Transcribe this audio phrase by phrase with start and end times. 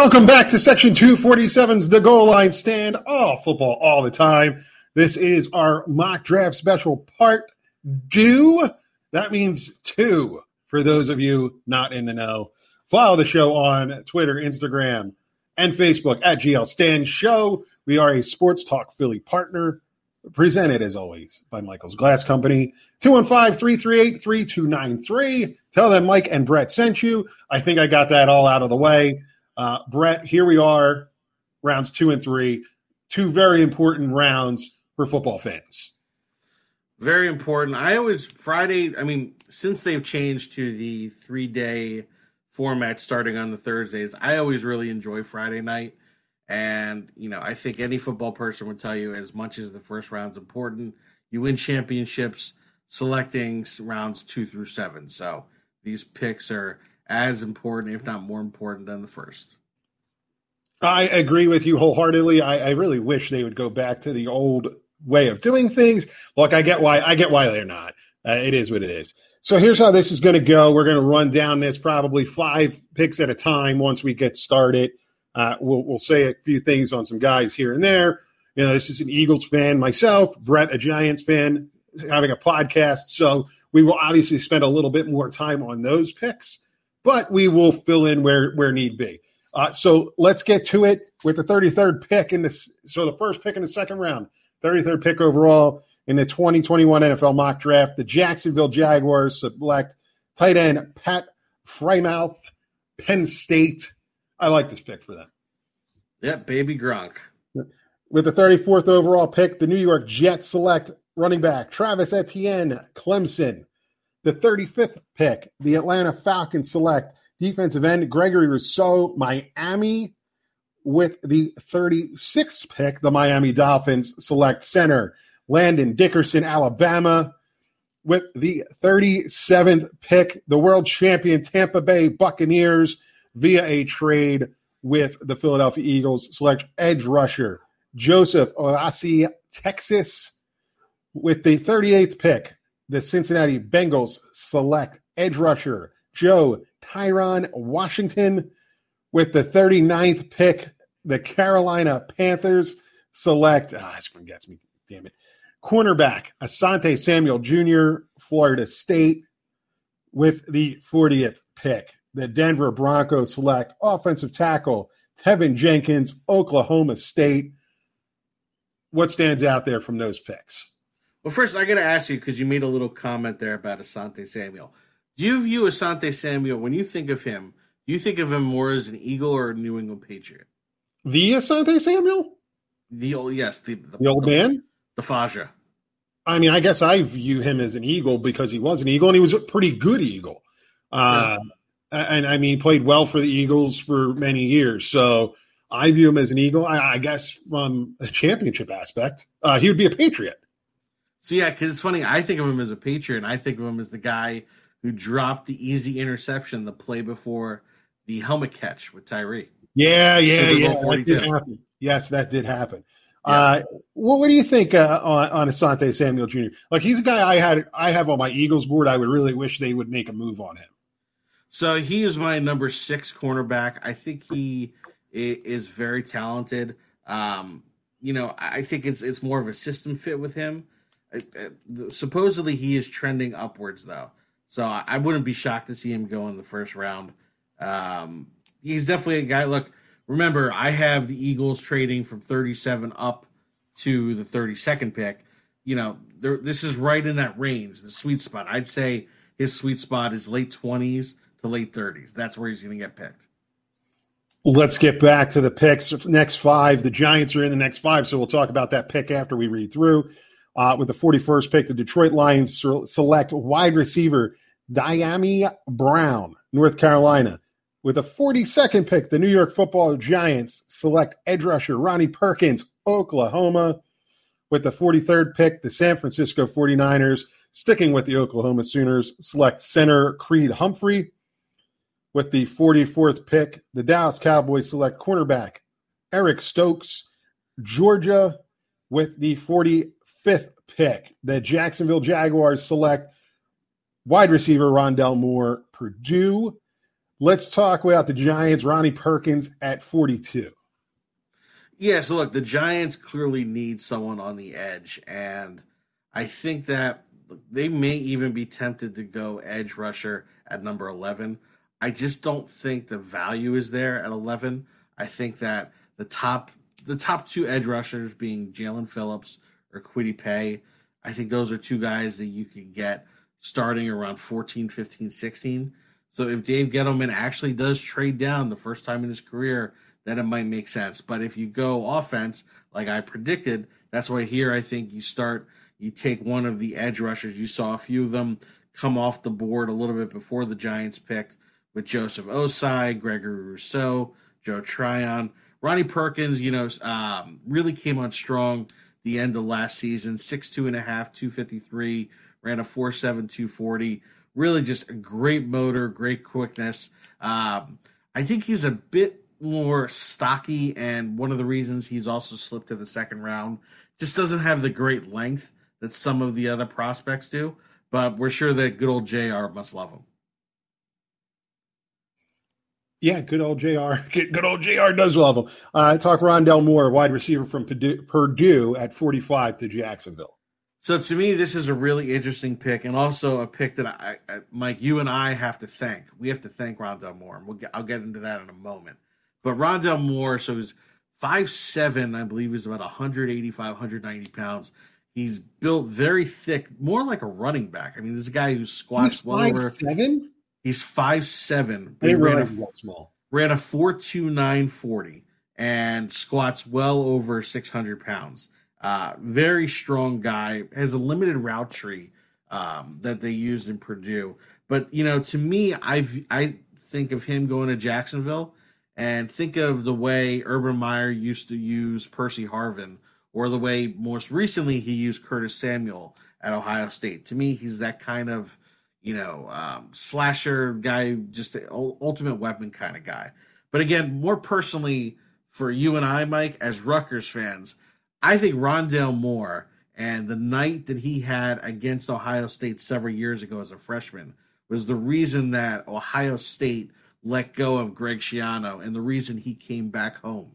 [0.00, 2.96] Welcome back to Section 247's The Goal Line Stand.
[3.04, 4.64] All football all the time.
[4.94, 7.50] This is our mock draft special part
[8.08, 8.70] two.
[9.10, 12.52] That means two for those of you not in the know.
[12.88, 15.14] Follow the show on Twitter, Instagram,
[15.56, 17.64] and Facebook at GL Stand Show.
[17.84, 19.82] We are a Sports Talk Philly partner,
[20.32, 22.72] presented as always by Michael's Glass Company.
[23.00, 25.56] 215 338 3293.
[25.74, 27.28] Tell them Mike and Brett sent you.
[27.50, 29.24] I think I got that all out of the way.
[29.58, 31.08] Uh, Brett, here we are,
[31.64, 32.64] rounds two and three,
[33.10, 35.96] two very important rounds for football fans.
[37.00, 37.76] Very important.
[37.76, 38.96] I always Friday.
[38.96, 42.06] I mean, since they've changed to the three day
[42.50, 45.94] format starting on the Thursdays, I always really enjoy Friday night.
[46.48, 49.80] And you know, I think any football person would tell you, as much as the
[49.80, 50.94] first round's important,
[51.30, 52.54] you win championships
[52.86, 55.08] selecting rounds two through seven.
[55.08, 55.44] So
[55.84, 56.78] these picks are
[57.08, 59.56] as important, if not more important, than the first.
[60.80, 62.40] I agree with you wholeheartedly.
[62.40, 64.68] I, I, really wish they would go back to the old
[65.04, 66.06] way of doing things.
[66.36, 67.94] Look, I get why I get why they're not.
[68.26, 69.12] Uh, it is what it is.
[69.42, 70.72] So here's how this is going to go.
[70.72, 74.36] We're going to run down this probably five picks at a time once we get
[74.36, 74.90] started.
[75.34, 78.20] Uh, we'll, we'll say a few things on some guys here and there.
[78.54, 81.70] You know, this is an Eagles fan myself, Brett, a Giants fan,
[82.10, 83.08] having a podcast.
[83.08, 86.58] So we will obviously spend a little bit more time on those picks
[87.08, 89.18] but we will fill in where where need be.
[89.54, 92.70] Uh, so let's get to it with the 33rd pick in this.
[92.86, 94.26] So the first pick in the second round,
[94.62, 97.96] 33rd pick overall in the 2021 NFL mock draft.
[97.96, 99.94] The Jacksonville Jaguars select
[100.36, 101.28] tight end Pat
[101.66, 102.36] Freiermuth,
[102.98, 103.90] Penn State.
[104.38, 105.32] I like this pick for them.
[106.20, 107.16] Yep, baby Gronk.
[108.10, 113.64] With the 34th overall pick, the New York Jets select running back Travis Etienne, Clemson.
[114.24, 120.14] The 35th pick, the Atlanta Falcons select defensive end Gregory Rousseau, Miami.
[120.84, 125.14] With the 36th pick, the Miami Dolphins select center
[125.46, 127.34] Landon Dickerson, Alabama.
[128.04, 132.96] With the 37th pick, the world champion Tampa Bay Buccaneers,
[133.34, 134.48] via a trade
[134.82, 137.60] with the Philadelphia Eagles, select edge rusher
[137.94, 140.30] Joseph Ossai, Texas.
[141.14, 142.54] With the 38th pick,
[142.88, 148.50] the Cincinnati Bengals select edge rusher Joe Tryon Washington.
[149.12, 150.68] With the 39th pick,
[151.04, 152.74] the Carolina Panthers
[153.12, 154.58] select, ah, this one gets me,
[154.90, 155.12] damn it,
[155.64, 159.24] cornerback Asante Samuel Jr., Florida State.
[160.12, 164.90] With the 40th pick, the Denver Broncos select offensive tackle
[165.24, 167.52] Teven Jenkins, Oklahoma State.
[168.90, 170.70] What stands out there from those picks?
[171.28, 173.80] Well, first, I got to ask you because you made a little comment there about
[173.80, 174.72] Asante Samuel.
[175.18, 177.52] Do you view Asante Samuel when you think of him?
[177.86, 180.46] Do you think of him more as an Eagle or a New England Patriot?
[181.04, 182.38] The Asante Samuel?
[182.90, 184.62] The old, yes, the the, the old the, man,
[184.96, 185.50] the Faja.
[186.24, 189.10] I mean, I guess I view him as an Eagle because he was an Eagle
[189.10, 190.42] and he was a pretty good Eagle.
[190.90, 191.36] Uh,
[191.92, 192.06] yeah.
[192.16, 194.86] And I mean, he played well for the Eagles for many years.
[194.86, 195.34] So
[195.70, 196.64] I view him as an Eagle.
[196.64, 200.40] I, I guess from a championship aspect, uh, he would be a Patriot.
[201.20, 202.04] So yeah, because it's funny.
[202.04, 203.24] I think of him as a Patriot.
[203.24, 204.44] I think of him as the guy
[204.82, 207.62] who dropped the easy interception the play before
[208.06, 209.48] the helmet catch with Tyree.
[209.74, 210.74] Yeah, yeah, yeah.
[210.74, 211.58] That did happen.
[211.80, 212.84] Yes, that did happen.
[213.26, 213.34] Yeah.
[213.34, 213.62] Uh,
[213.94, 216.54] what, what, do you think uh, on, on Asante Samuel Jr.?
[216.70, 218.88] Like he's a guy I had I have on my Eagles board.
[218.88, 220.68] I would really wish they would make a move on him.
[221.50, 223.78] So he is my number six cornerback.
[223.82, 224.74] I think he
[225.12, 226.76] is very talented.
[227.06, 227.62] Um,
[228.00, 230.66] you know, I think it's it's more of a system fit with him
[231.88, 234.10] supposedly he is trending upwards though,
[234.46, 237.12] so I wouldn't be shocked to see him go in the first round.
[237.60, 238.28] Um,
[238.62, 239.44] he's definitely a guy.
[239.44, 239.70] Look,
[240.06, 243.26] remember I have the Eagles trading from 37 up
[243.76, 245.24] to the 32nd pick.
[245.64, 248.46] You know, this is right in that range, the sweet spot.
[248.48, 249.06] I'd say
[249.36, 252.12] his sweet spot is late 20s to late 30s.
[252.12, 253.28] That's where he's going to get picked.
[254.44, 256.06] Let's get back to the picks.
[256.06, 256.82] Next five.
[256.82, 259.46] The Giants are in the next five, so we'll talk about that pick after we
[259.46, 260.10] read through.
[260.58, 264.34] Uh, with the 41st pick, the Detroit Lions select wide receiver
[264.72, 267.38] Dyami Brown, North Carolina.
[267.84, 273.78] With the 42nd pick, the New York football Giants select edge rusher Ronnie Perkins, Oklahoma.
[274.50, 277.20] With the 43rd pick, the San Francisco 49ers,
[277.52, 281.12] sticking with the Oklahoma Sooners, select center Creed Humphrey.
[282.14, 285.58] With the 44th pick, the Dallas Cowboys select cornerback
[286.12, 287.04] Eric Stokes,
[287.62, 288.40] Georgia.
[288.90, 289.92] With the 40
[290.28, 293.14] fifth pick, the Jacksonville Jaguars select
[294.04, 296.58] wide receiver Rondale Moore, Purdue.
[297.18, 298.62] Let's talk about the Giants.
[298.62, 300.50] Ronnie Perkins at 42.
[301.78, 305.62] Yeah, so look, the Giants clearly need someone on the edge, and
[306.12, 307.04] I think that
[307.50, 311.38] they may even be tempted to go edge rusher at number 11.
[311.80, 314.66] I just don't think the value is there at 11.
[314.98, 316.50] I think that the top
[316.86, 319.38] the top two edge rushers being Jaelan Phillips
[319.72, 320.62] or Kwity Paye.
[321.04, 323.06] I think those are two guys that you can get
[323.38, 325.72] starting around 14, 15, 16.
[326.10, 329.74] So if Dave Gettleman actually does trade down the first time in his career,
[330.04, 331.00] then it might make sense.
[331.00, 335.46] But if you go offense, like I predicted, that's why here I think you start,
[335.78, 337.38] you take one of the edge rushers.
[337.38, 338.38] You saw a few of them
[338.74, 341.36] come off the board a little bit before the Giants picked
[341.74, 345.30] with Joseph Ossai, Gregory Rousseau, Joe Tryon.
[345.60, 348.68] Ronnie Perkins, you know, um, really came on strong
[349.08, 352.10] the end of last season, six two and a half, two fifty three,
[352.42, 354.02] ran a four seven two forty.
[354.34, 356.90] Really just a great motor, great quickness.
[357.18, 357.78] Um,
[358.14, 362.68] I think he's a bit more stocky, and one of the reasons he's also slipped
[362.68, 363.60] to the second round
[363.98, 367.56] just doesn't have the great length that some of the other prospects do.
[367.90, 370.04] But we're sure that good old JR must love him.
[373.00, 373.94] Yeah, good old JR.
[374.12, 375.48] Good old JR does love him.
[375.72, 380.36] Uh, talk Rondale Moore, wide receiver from Purdue, Purdue at 45 to Jacksonville.
[380.80, 384.16] So to me, this is a really interesting pick, and also a pick that I,
[384.28, 386.06] I Mike, you and I have to thank.
[386.18, 388.54] We have to thank Rondale Moore, and we'll get, I'll get into that in a
[388.54, 388.96] moment.
[389.44, 390.74] But Rondale Moore, so he's
[391.18, 394.72] five seven, I believe, is about 185, 190 pounds.
[395.14, 397.94] He's built very thick, more like a running back.
[397.96, 399.70] I mean, this is a guy who squats He's well over.
[399.70, 400.30] seven.
[400.62, 401.96] He's five seven.
[402.00, 403.12] He ran a realize he was that small.
[403.30, 405.24] ran a four two nine forty
[405.56, 408.48] and squats well over six hundred pounds.
[408.80, 410.64] Uh, very strong guy.
[410.74, 412.10] Has a limited route tree
[412.50, 414.36] um, that they used in Purdue.
[414.68, 418.54] But you know, to me, I I think of him going to Jacksonville
[418.96, 422.96] and think of the way Urban Meyer used to use Percy Harvin,
[423.32, 427.24] or the way most recently he used Curtis Samuel at Ohio State.
[427.26, 428.58] To me, he's that kind of
[429.08, 433.30] you know um, slasher guy, just ultimate weapon kind of guy.
[433.70, 435.16] But again, more personally
[435.48, 437.76] for you and I, Mike, as Rutgers fans,
[438.22, 439.66] I think Rondale Moore
[439.96, 444.34] and the night that he had against Ohio State several years ago as a freshman
[444.68, 446.90] was the reason that Ohio State
[447.24, 450.52] let go of Greg Schiano and the reason he came back home.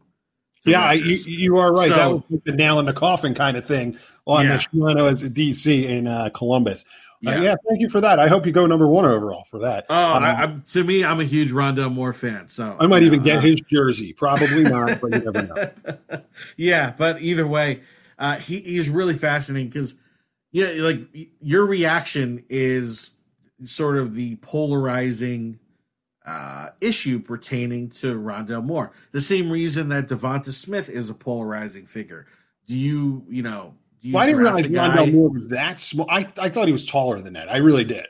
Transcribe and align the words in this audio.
Yeah, 0.64 0.92
you, 0.92 1.16
you 1.26 1.58
are 1.58 1.72
right. 1.72 1.88
that 1.88 1.96
So- 1.96 2.24
was 2.30 2.40
the 2.44 2.52
nail 2.52 2.78
in 2.78 2.86
the 2.86 2.92
coffin 2.92 3.34
kind 3.34 3.56
of 3.56 3.66
thing 3.66 3.98
on 4.26 4.46
Yeah. 4.46 4.58
the 4.58 4.62
Schiano 4.62 5.10
as 5.10 5.24
a 5.24 5.28
DC 5.28 5.84
in 5.88 6.06
uh, 6.06 6.30
Columbus. 6.32 6.84
Uh, 7.26 7.30
Yeah. 7.30 7.40
yeah, 7.42 7.54
thank 7.68 7.80
you 7.80 7.88
for 7.88 8.00
that. 8.00 8.18
I 8.18 8.28
hope 8.28 8.46
you 8.46 8.52
go 8.52 8.66
number 8.66 8.86
one 8.86 9.04
overall 9.04 9.44
for 9.50 9.60
that. 9.60 9.86
Oh, 9.88 10.16
Um, 10.16 10.22
I, 10.24 10.56
to 10.72 10.84
me, 10.84 11.04
I'm 11.04 11.20
a 11.20 11.24
huge 11.24 11.52
Rondale 11.52 11.92
Moore 11.92 12.12
fan. 12.12 12.48
So 12.48 12.76
I 12.78 12.86
might 12.86 13.02
even 13.02 13.20
know, 13.20 13.24
get 13.24 13.38
uh, 13.38 13.40
his 13.42 13.60
jersey. 13.62 14.12
Probably 14.12 14.62
not, 14.64 15.00
but 15.00 15.12
you 15.12 15.18
never 15.32 15.42
know. 15.42 16.20
yeah, 16.56 16.92
but 16.96 17.20
either 17.22 17.46
way, 17.46 17.80
uh, 18.18 18.36
he, 18.36 18.60
he's 18.60 18.88
really 18.90 19.14
fascinating 19.14 19.68
because, 19.68 19.98
yeah, 20.52 20.68
like 20.78 21.00
your 21.40 21.66
reaction 21.66 22.44
is 22.48 23.12
sort 23.64 23.96
of 23.96 24.14
the 24.14 24.36
polarizing 24.36 25.58
uh, 26.26 26.68
issue 26.80 27.18
pertaining 27.18 27.88
to 27.90 28.14
Rondale 28.14 28.64
Moore. 28.64 28.92
The 29.12 29.20
same 29.20 29.50
reason 29.50 29.88
that 29.90 30.08
Devonta 30.08 30.52
Smith 30.52 30.88
is 30.88 31.10
a 31.10 31.14
polarizing 31.14 31.86
figure. 31.86 32.26
Do 32.66 32.74
you, 32.76 33.24
you 33.28 33.42
know, 33.42 33.74
you 34.04 34.14
Well, 34.14 34.22
I 34.22 34.26
didn't 34.26 34.40
realize? 34.42 34.66
Rondale 34.66 35.12
Moore 35.12 35.30
was 35.30 35.48
that 35.48 35.80
small. 35.80 36.06
I, 36.10 36.26
I 36.38 36.48
thought 36.48 36.66
he 36.66 36.72
was 36.72 36.86
taller 36.86 37.20
than 37.20 37.32
that. 37.34 37.50
I 37.50 37.56
really 37.56 37.84
did. 37.84 38.06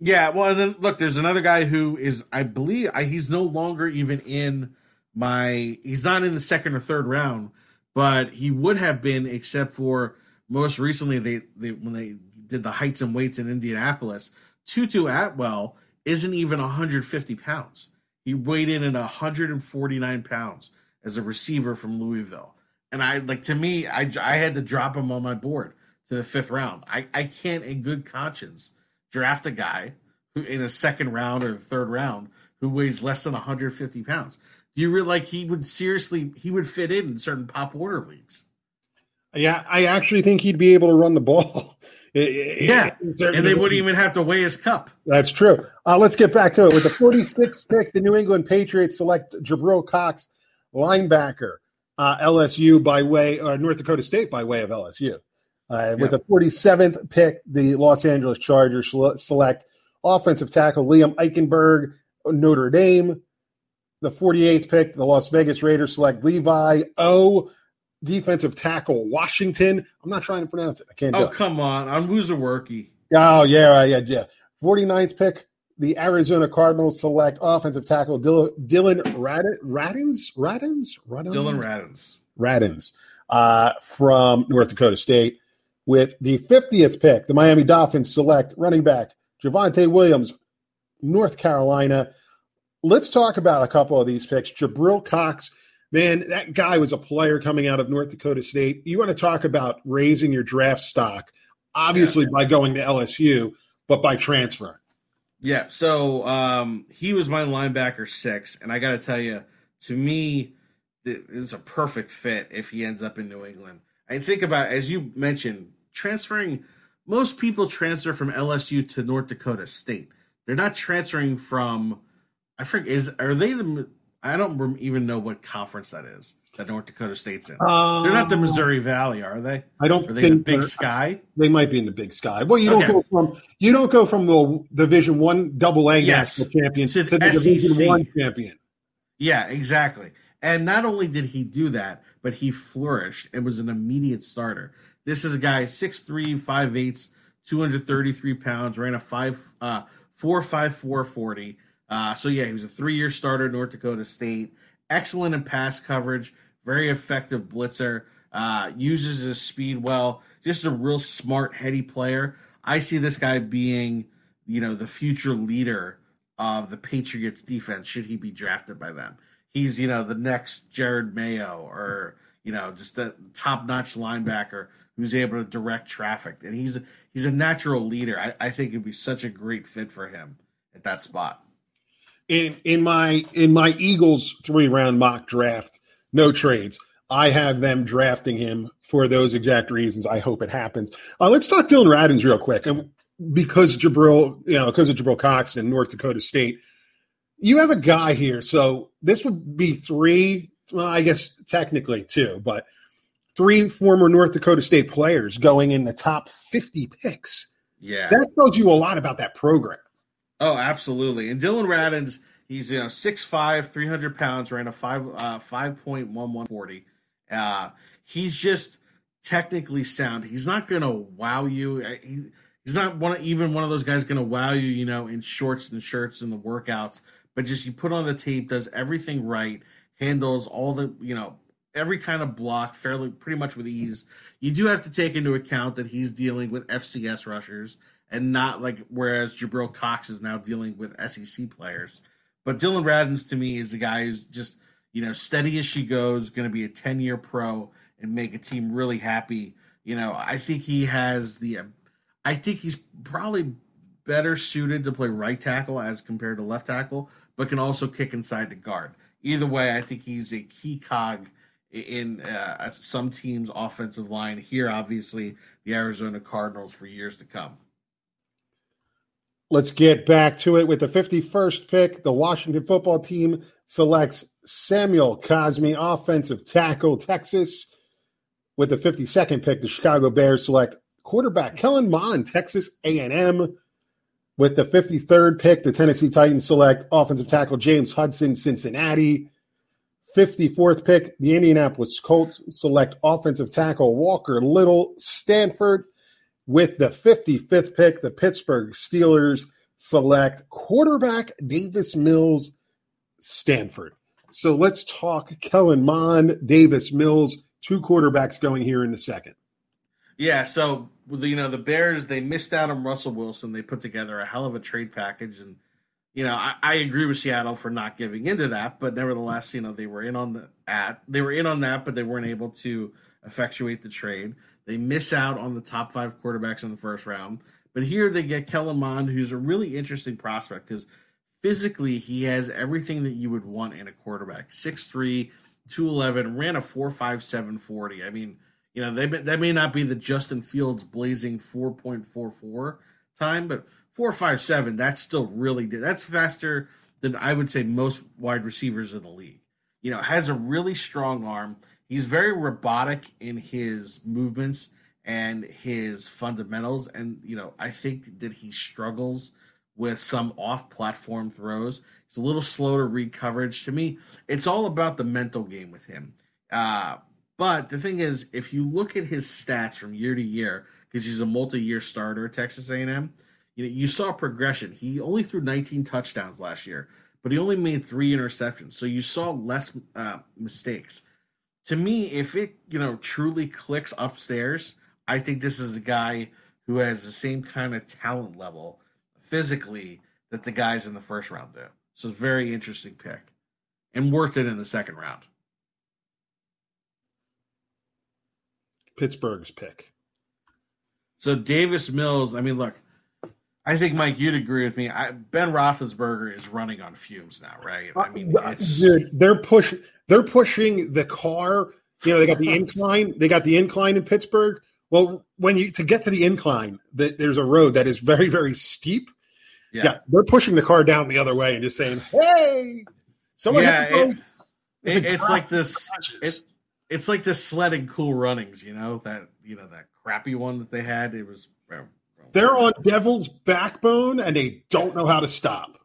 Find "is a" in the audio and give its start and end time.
145.24-145.38, 243.58-243.78, 385.60-385.80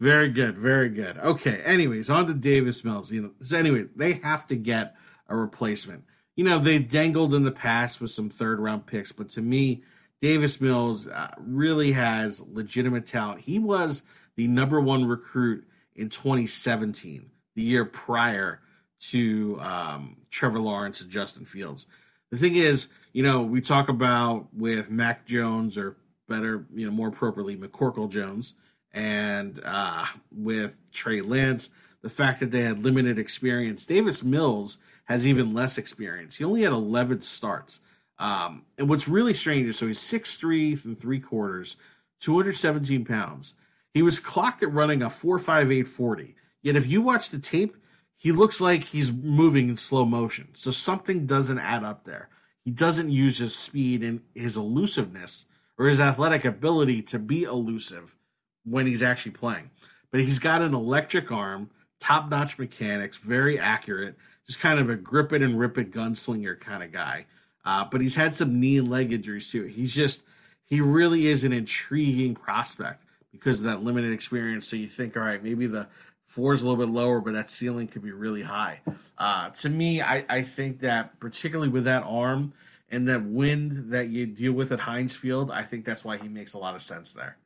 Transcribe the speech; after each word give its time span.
Very 0.00 0.28
good, 0.28 0.56
very 0.56 0.88
good. 0.88 1.18
Okay. 1.18 1.60
Anyways, 1.64 2.08
on 2.08 2.26
to 2.26 2.34
Davis 2.34 2.84
Mills. 2.84 3.12
You 3.12 3.22
know, 3.22 3.30
so 3.40 3.58
anyway, 3.58 3.86
they 3.94 4.14
have 4.14 4.46
to 4.46 4.56
get 4.56 4.96
a 5.28 5.36
replacement. 5.36 6.04
You 6.36 6.44
know, 6.44 6.58
they 6.58 6.78
dangled 6.78 7.34
in 7.34 7.42
the 7.42 7.52
past 7.52 8.00
with 8.00 8.10
some 8.10 8.30
third 8.30 8.60
round 8.60 8.86
picks, 8.86 9.12
but 9.12 9.28
to 9.30 9.42
me, 9.42 9.82
Davis 10.20 10.60
Mills 10.60 11.08
uh, 11.08 11.34
really 11.38 11.92
has 11.92 12.46
legitimate 12.48 13.06
talent. 13.06 13.40
He 13.40 13.58
was 13.58 14.02
the 14.36 14.46
number 14.46 14.80
one 14.80 15.06
recruit 15.06 15.66
in 15.94 16.08
2017, 16.08 17.30
the 17.56 17.62
year 17.62 17.84
prior 17.84 18.60
to 19.00 19.58
um, 19.60 20.16
Trevor 20.30 20.60
Lawrence 20.60 21.00
and 21.00 21.10
Justin 21.10 21.44
Fields. 21.44 21.86
The 22.30 22.38
thing 22.38 22.54
is, 22.54 22.88
you 23.18 23.24
know, 23.24 23.42
we 23.42 23.60
talk 23.60 23.88
about 23.88 24.46
with 24.54 24.92
Mac 24.92 25.26
Jones, 25.26 25.76
or 25.76 25.96
better, 26.28 26.64
you 26.72 26.86
know, 26.86 26.92
more 26.92 27.08
appropriately, 27.08 27.56
McCorkle 27.56 28.08
Jones, 28.08 28.54
and 28.92 29.60
uh, 29.64 30.06
with 30.30 30.76
Trey 30.92 31.20
Lance, 31.20 31.70
the 32.00 32.10
fact 32.10 32.38
that 32.38 32.52
they 32.52 32.60
had 32.60 32.78
limited 32.78 33.18
experience. 33.18 33.84
Davis 33.84 34.22
Mills 34.22 34.78
has 35.06 35.26
even 35.26 35.52
less 35.52 35.78
experience. 35.78 36.36
He 36.36 36.44
only 36.44 36.62
had 36.62 36.70
11 36.70 37.22
starts. 37.22 37.80
Um, 38.20 38.66
and 38.78 38.88
what's 38.88 39.08
really 39.08 39.34
strange 39.34 39.66
is 39.66 39.76
so 39.76 39.88
he's 39.88 39.98
six 39.98 40.36
three 40.36 40.78
and 40.84 40.96
three 40.96 41.18
quarters, 41.18 41.74
217 42.20 43.04
pounds. 43.04 43.54
He 43.92 44.00
was 44.00 44.20
clocked 44.20 44.62
at 44.62 44.72
running 44.72 45.02
a 45.02 45.06
4.5840. 45.06 46.34
Yet 46.62 46.76
if 46.76 46.86
you 46.86 47.02
watch 47.02 47.30
the 47.30 47.40
tape, 47.40 47.78
he 48.14 48.30
looks 48.30 48.60
like 48.60 48.84
he's 48.84 49.12
moving 49.12 49.70
in 49.70 49.76
slow 49.76 50.04
motion. 50.04 50.50
So 50.52 50.70
something 50.70 51.26
doesn't 51.26 51.58
add 51.58 51.82
up 51.82 52.04
there. 52.04 52.28
He 52.68 52.74
doesn't 52.74 53.10
use 53.10 53.38
his 53.38 53.56
speed 53.56 54.02
and 54.02 54.20
his 54.34 54.58
elusiveness 54.58 55.46
or 55.78 55.86
his 55.86 56.00
athletic 56.00 56.44
ability 56.44 57.00
to 57.00 57.18
be 57.18 57.44
elusive 57.44 58.14
when 58.62 58.86
he's 58.86 59.02
actually 59.02 59.32
playing. 59.32 59.70
But 60.10 60.20
he's 60.20 60.38
got 60.38 60.60
an 60.60 60.74
electric 60.74 61.32
arm, 61.32 61.70
top 61.98 62.28
notch 62.28 62.58
mechanics, 62.58 63.16
very 63.16 63.58
accurate, 63.58 64.16
just 64.46 64.60
kind 64.60 64.78
of 64.78 64.90
a 64.90 64.96
grip 64.96 65.32
it 65.32 65.40
and 65.40 65.58
rip 65.58 65.78
it 65.78 65.90
gunslinger 65.90 66.60
kind 66.60 66.82
of 66.82 66.92
guy. 66.92 67.24
Uh, 67.64 67.86
but 67.90 68.02
he's 68.02 68.16
had 68.16 68.34
some 68.34 68.60
knee 68.60 68.76
and 68.76 68.90
leg 68.90 69.14
injuries 69.14 69.50
too. 69.50 69.62
He's 69.62 69.94
just 69.94 70.26
he 70.66 70.82
really 70.82 71.24
is 71.24 71.44
an 71.44 71.54
intriguing 71.54 72.34
prospect 72.34 73.02
because 73.32 73.60
of 73.60 73.64
that 73.64 73.82
limited 73.82 74.12
experience. 74.12 74.68
So 74.68 74.76
you 74.76 74.88
think, 74.88 75.16
all 75.16 75.22
right, 75.22 75.42
maybe 75.42 75.66
the 75.66 75.88
floor 76.28 76.52
is 76.52 76.62
a 76.62 76.68
little 76.68 76.84
bit 76.84 76.92
lower, 76.92 77.22
but 77.22 77.32
that 77.32 77.48
ceiling 77.48 77.88
could 77.88 78.02
be 78.02 78.12
really 78.12 78.42
high. 78.42 78.82
Uh, 79.16 79.48
to 79.48 79.70
me, 79.70 80.02
I, 80.02 80.24
I 80.28 80.42
think 80.42 80.80
that 80.80 81.18
particularly 81.18 81.70
with 81.70 81.84
that 81.84 82.04
arm 82.04 82.52
and 82.90 83.08
that 83.08 83.24
wind 83.24 83.92
that 83.92 84.08
you 84.08 84.26
deal 84.26 84.52
with 84.52 84.70
at 84.70 84.80
Heinz 84.80 85.16
Field, 85.16 85.50
I 85.50 85.62
think 85.62 85.86
that's 85.86 86.04
why 86.04 86.18
he 86.18 86.28
makes 86.28 86.52
a 86.52 86.58
lot 86.58 86.74
of 86.74 86.82
sense 86.82 87.14
there. 87.14 87.38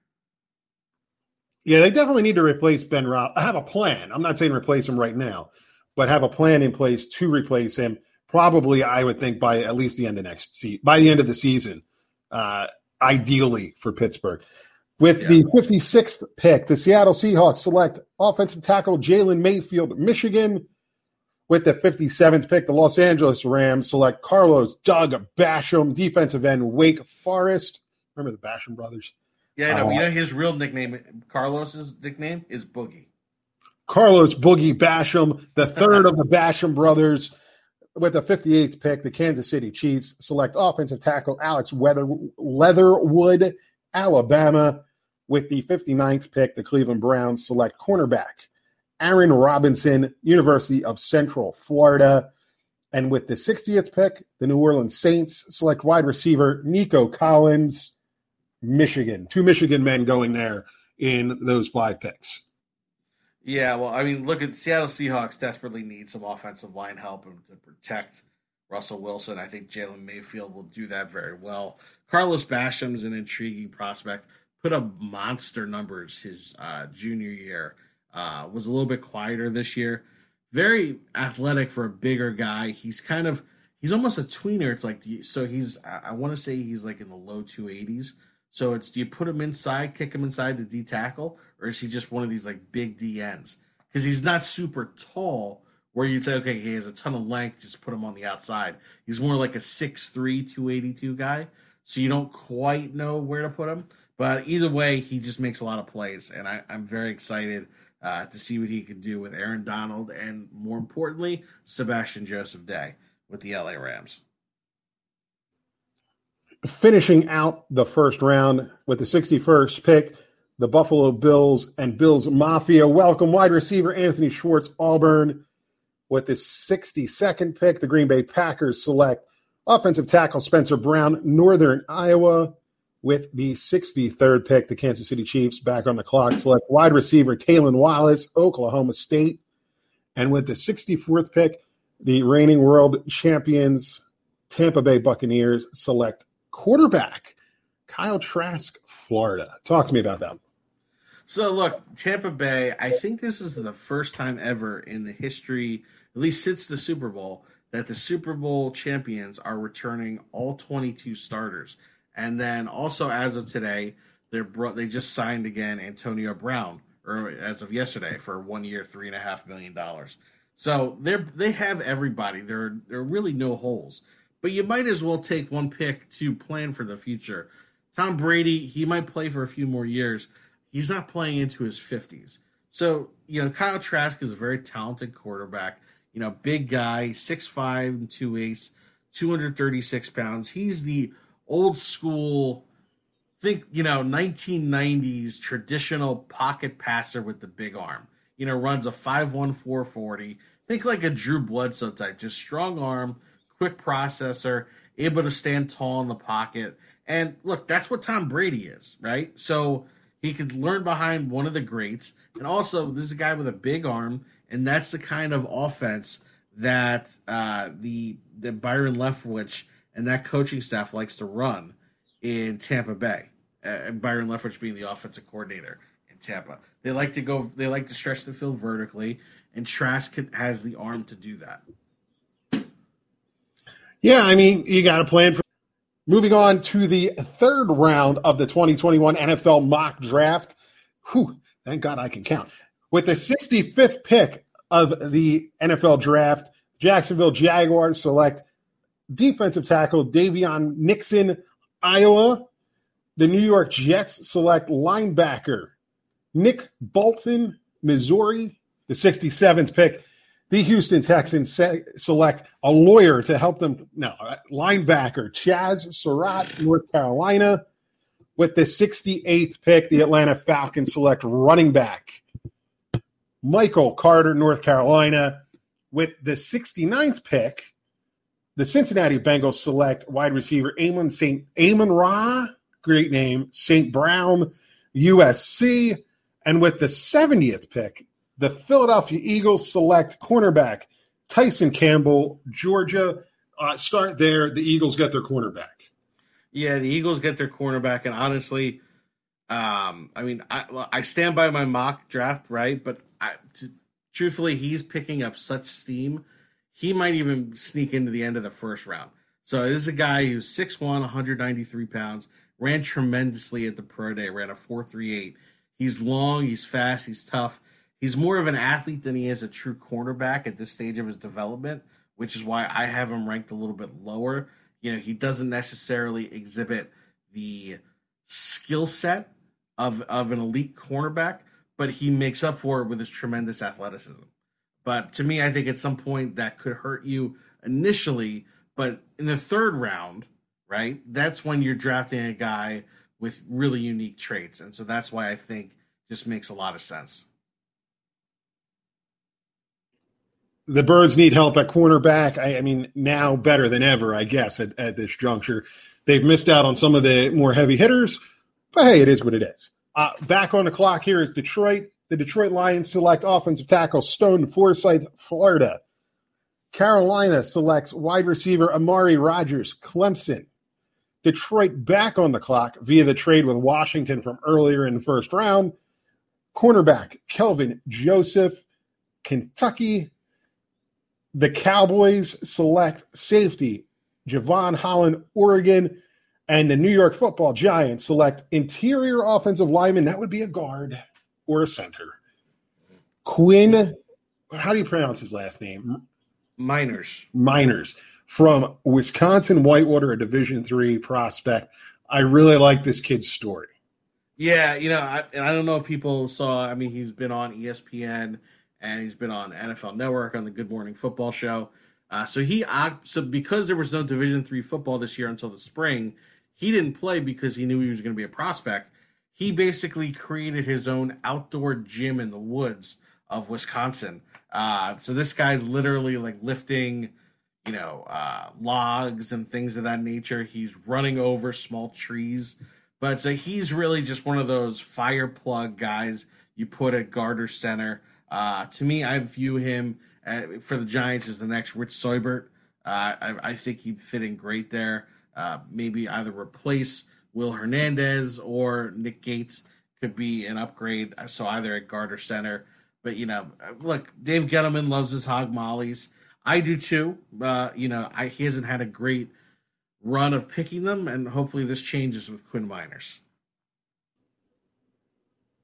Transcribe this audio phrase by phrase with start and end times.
[1.64, 3.30] Yeah, they definitely need to replace Ben Rob.
[3.36, 4.10] I have a plan.
[4.10, 5.50] I'm not saying replace him right now,
[5.94, 9.76] but have a plan in place to replace him probably I would think by at
[9.76, 11.82] least the end of next season, by the end of the season,
[12.32, 12.66] uh,
[13.00, 14.42] ideally for Pittsburgh.
[15.02, 15.28] With yeah.
[15.30, 20.64] the 56th pick, the Seattle Seahawks select offensive tackle Jalen Mayfield, Michigan.
[21.48, 27.04] With the 57th pick, the Los Angeles Rams select Carlos Doug Basham, defensive end, Wake
[27.04, 27.80] Forest.
[28.14, 29.12] Remember the Basham brothers?
[29.56, 29.88] Yeah, I know.
[29.88, 33.08] Uh, you know his real nickname, Carlos's nickname is Boogie.
[33.88, 37.34] Carlos Boogie Basham, the third of the Basham brothers
[37.96, 42.06] with the 58th pick, the Kansas City Chiefs select offensive tackle Alex Weather,
[42.38, 43.56] Leatherwood,
[43.92, 44.84] Alabama.
[45.32, 48.50] With the 59th pick, the Cleveland Browns select cornerback
[49.00, 52.32] Aaron Robinson, University of Central Florida.
[52.92, 57.92] And with the 60th pick, the New Orleans Saints select wide receiver Nico Collins,
[58.60, 59.26] Michigan.
[59.30, 60.66] Two Michigan men going there
[60.98, 62.42] in those five picks.
[63.42, 67.56] Yeah, well, I mean, look at Seattle Seahawks desperately need some offensive line help to
[67.56, 68.20] protect
[68.68, 69.38] Russell Wilson.
[69.38, 71.80] I think Jalen Mayfield will do that very well.
[72.06, 74.26] Carlos Basham is an intriguing prospect.
[74.62, 77.74] Put up monster numbers his uh, junior year.
[78.14, 80.04] Uh, was a little bit quieter this year.
[80.52, 82.70] Very athletic for a bigger guy.
[82.70, 83.42] He's kind of
[83.80, 84.70] he's almost a tweener.
[84.72, 87.68] It's like so he's I, I want to say he's like in the low two
[87.68, 88.14] eighties.
[88.50, 91.80] So it's do you put him inside, kick him inside the D tackle, or is
[91.80, 93.56] he just one of these like big DNs?
[93.88, 97.60] Because he's not super tall, where you'd say, okay, he has a ton of length,
[97.60, 98.76] just put him on the outside.
[99.06, 100.12] He's more like a 6'3,
[100.50, 101.48] 282 guy.
[101.84, 103.86] So you don't quite know where to put him.
[104.18, 107.66] But either way, he just makes a lot of plays, and I, am very excited
[108.02, 112.66] uh, to see what he can do with Aaron Donald and, more importantly, Sebastian Joseph
[112.66, 112.96] Day
[113.28, 114.20] with the LA Rams
[116.66, 120.14] finishing out the first round with the 61st pick,
[120.58, 125.44] the Buffalo Bills and Bills Mafia welcome wide receiver Anthony Schwartz, Auburn.
[126.08, 129.24] With the 62nd pick, the Green Bay Packers select
[129.66, 132.52] offensive tackle Spencer Brown, Northern Iowa.
[133.02, 137.36] With the 63rd pick, the Kansas City Chiefs back on the clock select wide receiver
[137.36, 139.40] Kalen Wallace, Oklahoma State.
[140.14, 141.60] And with the 64th pick,
[142.00, 144.00] the reigning world champions
[144.50, 147.34] Tampa Bay Buccaneers select quarterback,
[147.86, 149.56] Kyle Trask, Florida.
[149.64, 150.38] Talk to me about that.
[151.26, 155.84] So, look, Tampa Bay, I think this is the first time ever in the history,
[156.14, 161.14] at least since the Super Bowl, that the Super Bowl champions are returning all 22
[161.14, 161.78] starters.
[162.14, 163.94] And then also, as of today,
[164.30, 168.84] they're bro- they just signed again Antonio Brown, or as of yesterday, for one year,
[168.84, 170.18] three and a half million dollars.
[170.54, 172.40] So they're they have everybody.
[172.40, 174.02] There are, there are really no holes
[174.42, 177.48] but you might as well take one pick to plan for the future.
[177.96, 180.28] Tom Brady, he might play for a few more years.
[180.70, 182.40] He's not playing into his 50s.
[182.68, 185.78] So, you know, Kyle Trask is a very talented quarterback.
[186.12, 188.72] You know, big guy, 6'5 and 2 ace,
[189.12, 190.50] 236 pounds.
[190.50, 191.12] He's the
[191.52, 192.64] old school,
[193.38, 198.08] think, you know, 1990s traditional pocket passer with the big arm.
[198.38, 200.36] You know, runs a 5'1,
[200.66, 203.20] Think like a Drew Bledsoe type, just strong arm,
[203.58, 204.64] quick processor,
[204.96, 206.78] able to stand tall in the pocket.
[207.06, 209.38] And look, that's what Tom Brady is, right?
[209.38, 209.86] So
[210.22, 212.14] he could learn behind one of the greats.
[212.36, 215.46] And also, this is a guy with a big arm, and that's the kind of
[215.50, 216.24] offense
[216.56, 221.74] that uh, the the Byron Leftwich and that coaching staff likes to run
[222.20, 223.30] in Tampa Bay.
[223.64, 225.78] Uh, and Byron Leftwich being the offensive coordinator
[226.10, 227.44] in Tampa, they like to go.
[227.44, 229.20] They like to stretch the field vertically,
[229.54, 231.62] and Trask has the arm to do that.
[234.00, 235.42] Yeah, I mean, you got to plan for.
[236.08, 240.56] Moving on to the third round of the 2021 NFL mock draft.
[241.12, 242.50] Whew, thank God I can count.
[242.90, 246.50] With the 65th pick of the NFL draft,
[246.80, 248.42] Jacksonville Jaguars select
[249.14, 251.36] defensive tackle Daviyon Nixon,
[251.82, 252.46] Iowa.
[253.16, 255.68] The New York Jets select linebacker
[256.34, 258.58] Nick Bolton, Missouri.
[258.88, 260.02] The 67th pick,
[260.50, 263.88] the Houston Texans se- select a lawyer to help them.
[263.94, 264.14] No,
[264.50, 267.64] linebacker Chaz Surratt, North Carolina.
[268.36, 272.08] With the 68th pick, the Atlanta Falcons select running back
[273.42, 275.42] Michael Carter, North Carolina.
[275.90, 277.62] With the 69th pick,
[278.56, 281.44] the Cincinnati Bengals select wide receiver Amon St.
[281.58, 282.46] Amon Ra,
[282.82, 283.92] great name, St.
[283.92, 284.52] Brown,
[284.94, 286.02] USC.
[286.44, 288.04] And with the 70th pick,
[288.38, 290.82] the Philadelphia Eagles select cornerback
[291.28, 293.20] Tyson Campbell, Georgia.
[293.58, 294.52] Uh, start there.
[294.52, 295.68] The Eagles get their cornerback.
[296.50, 298.82] Yeah, the Eagles get their cornerback, and honestly,
[299.48, 302.82] um, I mean, I I stand by my mock draft, right?
[302.82, 303.68] But I, to,
[304.12, 306.26] truthfully, he's picking up such steam.
[306.72, 309.10] He might even sneak into the end of the first round.
[309.44, 314.30] So this is a guy who's 6'1", 193 pounds, ran tremendously at the pro day,
[314.30, 315.34] ran a 4.38.
[315.78, 317.60] He's long, he's fast, he's tough
[318.02, 321.06] he's more of an athlete than he is a true cornerback at this stage of
[321.06, 321.84] his development,
[322.16, 324.48] which is why I have him ranked a little bit lower.
[324.82, 326.92] You know, he doesn't necessarily exhibit
[327.32, 327.78] the
[328.26, 329.32] skill set
[329.78, 331.38] of of an elite cornerback,
[331.78, 334.24] but he makes up for it with his tremendous athleticism.
[334.84, 339.26] But to me, I think at some point that could hurt you initially, but in
[339.26, 340.26] the third round,
[340.68, 341.00] right?
[341.06, 342.84] That's when you're drafting a guy
[343.20, 345.72] with really unique traits, and so that's why I think
[346.10, 347.26] just makes a lot of sense.
[350.68, 352.38] the Birds need help at cornerback.
[352.38, 355.64] I, I, mean, now better than ever, I guess, at, at, this juncture.
[356.04, 358.18] They've missed out on some of the more heavy hitters,
[358.72, 359.70] but hey, it is what it is.
[359.94, 361.90] Uh, back on the clock here is Detroit.
[362.12, 365.80] The Detroit Lions select offensive tackle Stone Forsythe, Florida.
[366.70, 370.44] Carolina selects wide receiver Amari Rogers, Clemson.
[371.24, 375.32] Detroit back on the clock via the trade with Washington from earlier in the first
[375.32, 375.72] round.
[376.54, 378.62] Cornerback Kelvin Joseph,
[379.24, 380.10] Kentucky.
[381.32, 383.86] The Cowboys select safety
[384.28, 386.02] Jevon Holland, Oregon,
[386.46, 390.04] and the New York football Giants select interior offensive lineman.
[390.04, 391.02] That would be a guard
[391.46, 392.20] or a center.
[393.24, 393.94] Quinn,
[394.52, 396.02] how do you pronounce his last name?
[396.58, 397.26] Meinerz.
[397.34, 397.94] Meinerz
[398.26, 401.72] from Wisconsin Whitewater, a Division three prospect.
[402.08, 403.68] I really like this kid's story.
[404.36, 406.66] Yeah, you know, I, and I don't know if people saw.
[406.66, 408.38] I mean, he's been on ESPN
[408.80, 411.70] and he's been on NFL Network on the Good Morning Football show.
[412.10, 412.64] Uh, so he
[413.02, 416.14] so because there was no Division three football this year until the spring,
[416.54, 418.90] he didn't play because he knew he was going to be a prospect.
[419.34, 422.96] He basically created his own outdoor gym in the woods
[423.28, 424.22] of Wisconsin.
[424.52, 427.10] Uh, so this guy's literally like lifting,
[427.66, 430.42] you know, uh, logs and things of that nature.
[430.42, 432.56] He's running over small trees,
[433.00, 437.48] but so he's really just one of those fire plug guys you put at Garter
[437.48, 438.02] Center.
[438.30, 442.50] Uh, to me, I view him uh, for the Giants as the next Rich Seubert.
[442.84, 445.06] Uh, I, I, think he'd fit in great there.
[445.36, 449.64] Uh, maybe either replace Will Hernandez or Nick Gates
[450.00, 451.14] could be an upgrade.
[451.26, 452.66] So either at guard or center.
[453.02, 456.10] But you know, look, Dave Gettleman loves his hog mollies.
[456.44, 457.18] I do too.
[457.40, 459.30] Uh, you know, I, he hasn't had a great
[460.02, 463.20] run of picking them, and hopefully this changes with Quinn Meinerz.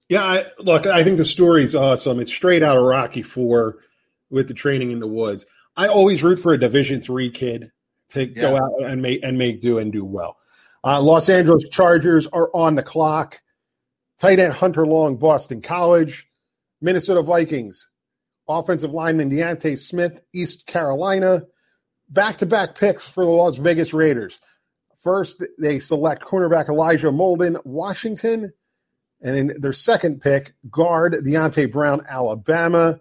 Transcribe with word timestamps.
Yeah, 0.09 0.25
I, 0.25 0.45
look, 0.59 0.87
I 0.87 1.05
think 1.05 1.19
the 1.19 1.25
story's 1.25 1.75
awesome. 1.75 2.19
It's 2.19 2.33
straight 2.33 2.63
out 2.63 2.79
of 2.79 2.85
Rocky 2.85 3.23
Four 3.23 3.79
with 4.31 4.49
the 4.49 4.55
training 4.55 4.91
in 4.91 5.01
the 5.01 5.07
woods. 5.07 5.45
I 5.77 5.89
always 5.89 6.23
root 6.23 6.39
for 6.39 6.55
a 6.55 6.59
Division 6.59 7.01
three 7.01 7.31
kid 7.31 7.71
to 8.11 8.27
yeah. 8.27 8.41
go 8.41 8.57
out 8.57 8.91
and 8.91 9.03
make 9.03 9.23
and 9.23 9.37
make 9.37 9.61
do 9.61 9.79
and 9.79 9.93
do 9.93 10.05
well. 10.05 10.39
Uh, 10.89 11.03
Los 11.03 11.29
Angeles 11.29 11.67
Chargers 11.71 12.27
are 12.29 12.49
on 12.55 12.75
the 12.75 12.83
clock. 12.83 13.39
Tight 14.21 14.39
end 14.39 14.55
Hunter 14.55 14.87
Long, 14.87 15.17
Boston 15.17 15.61
College. 15.61 16.27
Minnesota 16.81 17.21
Vikings, 17.21 17.87
offensive 18.49 18.93
lineman 18.93 19.29
D'Ante 19.29 19.77
Smith, 19.77 20.19
East 20.33 20.65
Carolina. 20.65 21.43
Back 22.09 22.39
to 22.39 22.47
back 22.47 22.75
picks 22.75 23.03
for 23.03 23.23
the 23.23 23.31
Las 23.31 23.59
Vegas 23.59 23.93
Raiders. 23.93 24.39
First, 25.03 25.45
they 25.59 25.79
select 25.79 26.25
cornerback 26.25 26.71
Elijah 26.71 27.09
Molden, 27.09 27.59
Washington. 27.67 28.51
And 29.21 29.37
in 29.37 29.61
their 29.61 29.75
second 29.75 30.23
pick, 30.23 30.55
guard 30.71 31.13
Deonte 31.23 31.71
Brown, 31.71 32.01
Alabama. 32.09 32.99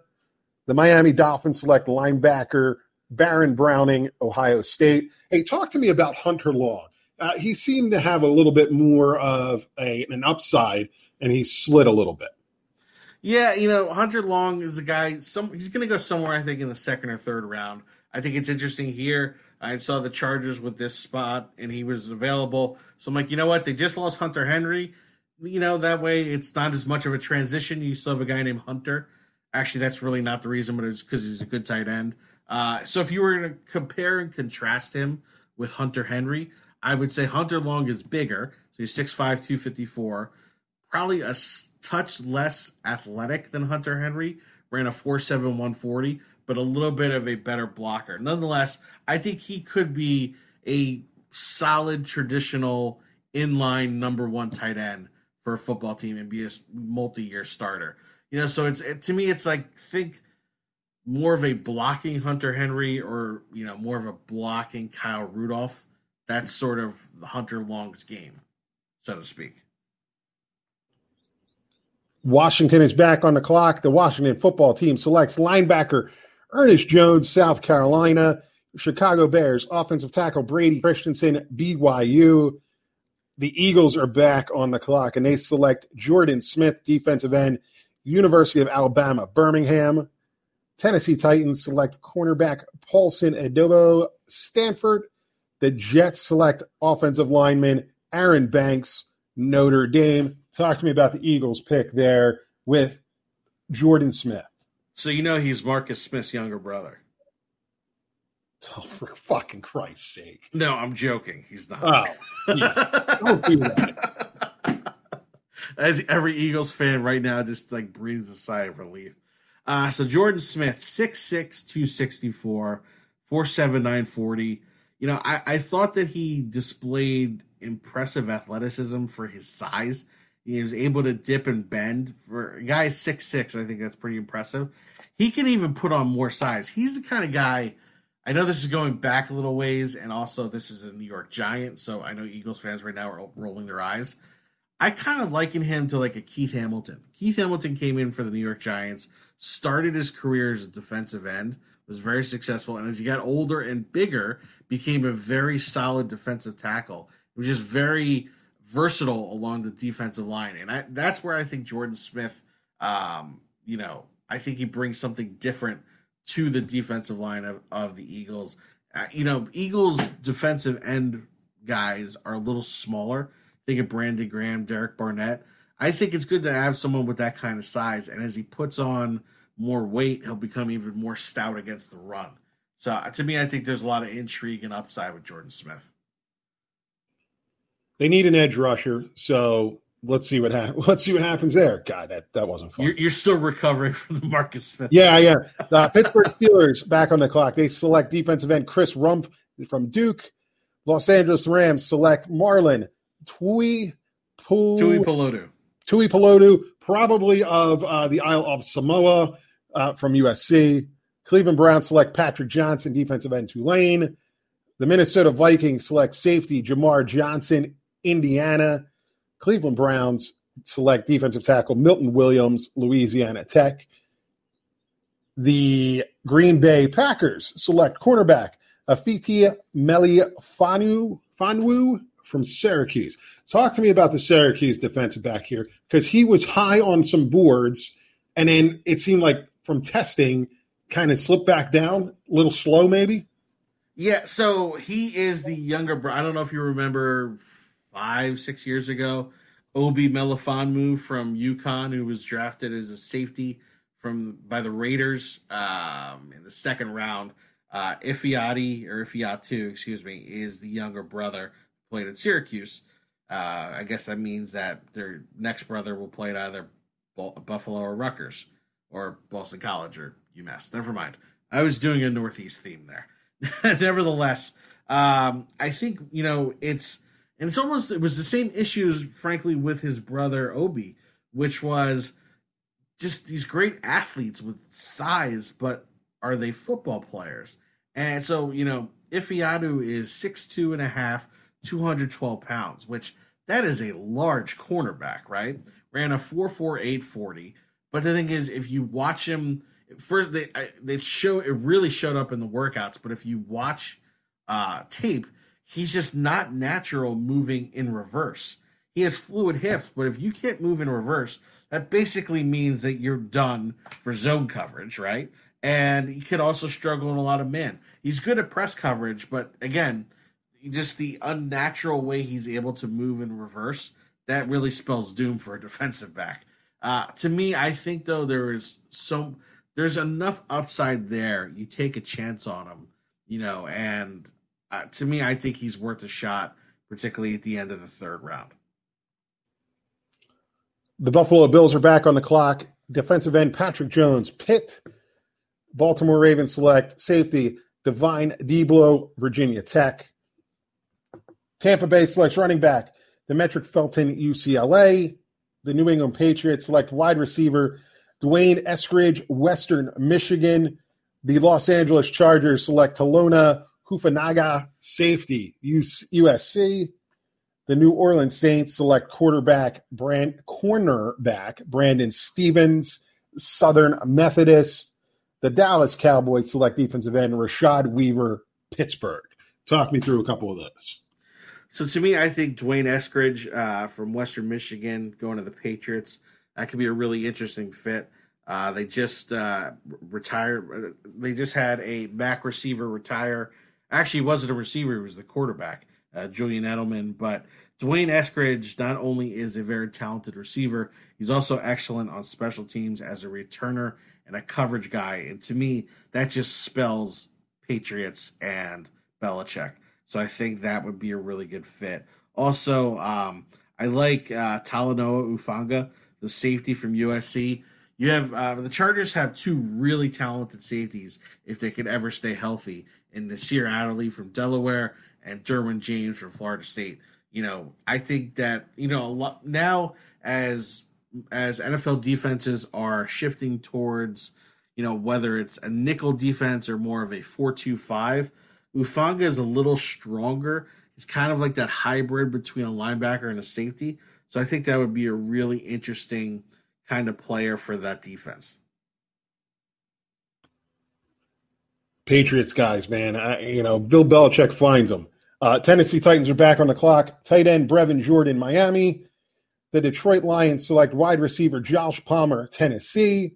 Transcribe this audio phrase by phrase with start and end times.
[0.66, 2.74] The Miami Dolphins select linebacker
[3.10, 5.08] Baron Browning, Ohio State.
[5.30, 6.88] Hey, talk to me about Hunter Long.
[7.18, 10.88] Uh, he seemed to have a little bit more of a, an upside,
[11.20, 12.28] and he slid a little bit.
[13.20, 15.18] Yeah, you know, Hunter Long is a guy.
[15.18, 16.34] Some he's going to go somewhere.
[16.34, 17.82] I think in the second or third round.
[18.12, 19.36] I think it's interesting here.
[19.60, 22.78] I saw the Chargers with this spot, and he was available.
[22.98, 23.64] So I'm like, you know what?
[23.64, 24.92] They just lost Hunter Henry.
[25.40, 27.82] You know that way it's not as much of a transition.
[27.82, 29.08] You still have a guy named Hunter.
[29.52, 32.14] Actually, that's really not the reason, but it's because he's a good tight end.
[32.48, 35.22] Uh, so if you were to compare and contrast him
[35.56, 36.50] with Hunter Henry,
[36.82, 38.52] I would say Hunter Long is bigger.
[38.72, 40.30] So he's 6'5", 254.
[40.90, 41.34] Probably a
[41.82, 44.38] touch less athletic than Hunter Henry.
[44.70, 48.18] Ran a 4'7", 140, but a little bit of a better blocker.
[48.18, 50.34] Nonetheless, I think he could be
[50.66, 53.00] a solid traditional
[53.34, 55.08] inline number one tight end
[55.42, 57.96] for a football team and be a multi-year starter.
[58.30, 60.20] You know, so it's it, to me, it's like think
[61.06, 65.84] more of a blocking Hunter Henry or you know more of a blocking Kyle Rudolph.
[66.28, 68.42] That's sort of the Hunter Long's game,
[69.02, 69.62] so to speak.
[72.22, 73.82] Washington is back on the clock.
[73.82, 76.10] The Washington football team selects linebacker
[76.52, 78.42] Ernest Jones, South Carolina.
[78.76, 82.60] Chicago Bears offensive tackle Brady Christensen, BYU.
[83.38, 87.58] The Eagles are back on the clock and they select Jordan Smith, defensive end,
[88.04, 90.08] University of Alabama, Birmingham.
[90.76, 95.04] Tennessee Titans select cornerback Paulson Adebo, Stanford.
[95.60, 99.04] The Jets select offensive lineman Aaron Banks,
[99.36, 100.36] Notre Dame.
[100.56, 102.98] Talk to me about the Eagles pick there with
[103.70, 104.44] Jordan Smith.
[104.94, 107.00] So you know he's Marcus Smith's younger brother.
[108.76, 110.40] Oh, for fucking Christ's sake!
[110.52, 111.44] No, I'm joking.
[111.48, 111.80] He's not.
[112.48, 112.56] Oh,
[113.24, 114.94] don't do that.
[115.76, 119.14] As every Eagles fan right now just like breathes a sigh of relief.
[119.64, 122.82] Uh, so Jordan Smith, 6'6", 264,
[123.30, 124.58] 4'7",
[124.98, 130.04] You know, I, I thought that he displayed impressive athleticism for his size.
[130.44, 132.14] He was able to dip and bend.
[132.26, 134.70] For a guy six six, I think that's pretty impressive.
[135.16, 136.68] He can even put on more size.
[136.68, 137.74] He's the kind of guy.
[138.24, 141.04] I know this is going back a little ways, and also this is a New
[141.04, 144.16] York Giant, so I know Eagles fans right now are rolling their eyes.
[144.80, 147.04] I kind of liken him to like a Keith Hamilton.
[147.18, 149.08] Keith Hamilton came in for the New York Giants
[149.38, 151.56] started his career as a defensive end,
[151.88, 156.56] was very successful, and as he got older and bigger, became a very solid defensive
[156.56, 157.08] tackle.
[157.34, 158.28] He was just very
[158.64, 162.42] versatile along the defensive line, and I, that's where I think Jordan Smith,
[162.80, 165.80] um, you know, I think he brings something different
[166.26, 168.56] to the defensive line of, of the Eagles.
[168.94, 171.26] Uh, you know, Eagles defensive end
[171.64, 173.30] guys are a little smaller.
[173.66, 175.42] Think of Brandon Graham, Derek Barnett.
[175.78, 178.08] I think it's good to have someone with that kind of size.
[178.08, 179.22] And as he puts on
[179.58, 182.30] more weight, he'll become even more stout against the run.
[182.76, 185.50] So uh, to me, I think there's a lot of intrigue and upside with Jordan
[185.50, 185.92] Smith.
[187.98, 191.82] They need an edge rusher, so let's see what ha- let's see what happens there.
[191.84, 192.86] God, that, that wasn't fun.
[192.86, 194.90] You're, you're still recovering from the Marcus Smith.
[194.92, 195.34] Yeah, yeah.
[195.68, 197.56] The Pittsburgh Steelers back on the clock.
[197.56, 199.28] They select defensive end Chris Rumph
[199.68, 200.30] from Duke.
[200.86, 202.88] Los Angeles Rams select Marlon
[203.26, 203.94] Tui
[204.46, 205.48] Tui Pelotu.
[205.88, 209.38] Tuipulotu, probably of uh, the Isle of Samoa
[209.74, 210.86] uh, from USC.
[211.24, 214.16] Cleveland Browns select Patrick Johnson, defensive end Tulane.
[214.78, 218.86] The Minnesota Vikings select safety Jamar Johnson, Indiana.
[219.38, 220.32] Cleveland Browns
[220.64, 223.86] select defensive tackle Milton Williams, Louisiana Tech.
[225.36, 228.50] The Green Bay Packers select cornerback
[228.88, 233.16] Afiti Melifonwu, Fonwu from Syracuse.
[233.50, 237.28] Talk to me about the Syracuse defensive back here because he was high on some
[237.28, 237.92] boards,
[238.36, 240.48] and then it seemed like from testing,
[240.90, 243.26] kind of slipped back down, a little slow maybe.
[243.94, 246.10] Yeah, so he is the younger bro.
[246.10, 247.36] I don't know if you remember
[247.92, 249.30] five, six years ago,
[249.74, 253.60] Obi Melifonwu from UConn, who was drafted as a safety
[253.98, 257.32] from by the Raiders um, in the second round.
[257.70, 261.52] Uh, Ifiati or Ifiatu, excuse me, is the younger brother
[261.90, 262.82] played at Syracuse.
[263.28, 266.70] Uh, I guess that means that their next brother will play at either
[267.16, 268.46] Buffalo or Rutgers
[268.90, 270.72] or Boston College or UMass.
[270.72, 271.16] Never mind.
[271.50, 273.08] I was doing a Northeast theme there.
[273.80, 274.54] Nevertheless,
[274.88, 277.02] um, I think you know it's
[277.38, 280.96] And it's almost it was the same issues, frankly, with his brother Obi,
[281.32, 282.12] which was
[283.00, 285.86] just these great athletes with size, but
[286.20, 287.56] are they football players?
[287.94, 291.28] And so, you know, Ifeatu is six two and a half,
[291.64, 293.14] 212 pounds, which
[293.46, 295.60] that is a large cornerback, right?
[295.92, 297.54] Ran a 4.48 40.
[297.92, 299.62] But the thing is, if you watch him
[299.98, 300.48] first, they
[300.82, 302.98] they show it really showed up in the workouts.
[303.00, 304.00] But if you watch
[304.46, 305.26] uh, tape,
[305.64, 308.58] he's just not natural moving in reverse.
[308.94, 311.38] He has fluid hips, but if you can't move in reverse,
[311.70, 315.30] that basically means that you're done for zone coverage, right?
[315.62, 317.78] And he could also struggle in a lot of men.
[318.02, 320.06] He's good at press coverage, but again,
[320.68, 323.92] just the unnatural way he's able to move in reverse,
[324.26, 326.44] that really spells doom for a defensive back.
[326.80, 329.36] Uh, to me, I think though there is so
[329.74, 331.50] there's enough upside there.
[331.54, 332.88] You take a chance on him,
[333.26, 334.26] you know, and
[334.70, 336.56] uh, to me, I think he's worth a shot,
[336.88, 338.52] particularly at the end of the third round.
[340.98, 342.66] The Buffalo Bills are back on the clock.
[342.90, 344.80] Defensive end Patrick Jones, Pitt,
[345.74, 350.10] Baltimore Ravens select safety Divine Deablo, Virginia Tech.
[351.60, 352.94] Tampa Bay selects running back
[353.30, 355.16] Demetric Felton, UCLA.
[355.64, 357.80] The New England Patriots select wide receiver
[358.20, 360.78] D'Wayne Eskridge, Western Michigan.
[361.24, 366.88] The Los Angeles Chargers select Talanoa Hufanga, safety, USC.
[367.66, 373.00] The New Orleans Saints select quarterback Brand cornerback Brandon Stephens,
[373.36, 374.90] Southern Methodist.
[375.42, 378.44] The Dallas Cowboys select defensive end Rashad Weaver,
[378.74, 379.22] Pittsburgh.
[379.68, 381.00] Talk me through a couple of those.
[381.68, 386.20] So to me, I think D'Wayne Eskridge uh, from Western Michigan going to the Patriots
[386.58, 388.10] that could be a really interesting fit.
[388.46, 389.72] Uh, they just uh,
[390.10, 390.96] retired.
[391.04, 393.50] They just had a back receiver retire.
[393.90, 397.16] Actually, wasn't a receiver; he was the quarterback, uh, Julian Edelman.
[397.16, 397.46] But
[397.78, 403.00] D'Wayne Eskridge not only is a very talented receiver, he's also excellent on special teams
[403.00, 403.94] as a returner
[404.26, 405.16] and a coverage guy.
[405.28, 407.28] And to me, that just spells
[407.68, 408.88] Patriots and
[409.22, 409.74] Belichick.
[410.08, 412.06] So I think that would be a really good fit.
[412.34, 413.44] Also, um,
[413.78, 415.90] I like uh, Talanoa Hufanga,
[416.22, 417.62] the safety from USC.
[417.98, 422.32] You have uh, the Chargers have two really talented safeties if they could ever stay
[422.32, 427.00] healthy in Nasir Adderley from Delaware and Derwin James from Florida State.
[427.30, 429.92] You know, I think that you know a lot now
[430.24, 430.86] as
[431.30, 434.30] as NFL defenses are shifting towards
[434.74, 438.30] you know whether it's a nickel defense or more of a four-two-five.
[438.78, 440.68] Hufanga is a little stronger.
[440.96, 443.98] It's kind of like that hybrid between a linebacker and a safety.
[444.28, 446.44] So I think that would be a really interesting
[446.86, 448.58] kind of player for that defense.
[452.06, 453.16] Patriots guys, man.
[453.16, 455.08] I, you know, Bill Belichick finds them.
[455.42, 457.24] Uh, Tennessee Titans are back on the clock.
[457.24, 459.04] Tight end Brevin Jordan, Miami.
[459.72, 463.34] The Detroit Lions select wide receiver Josh Palmer, Tennessee.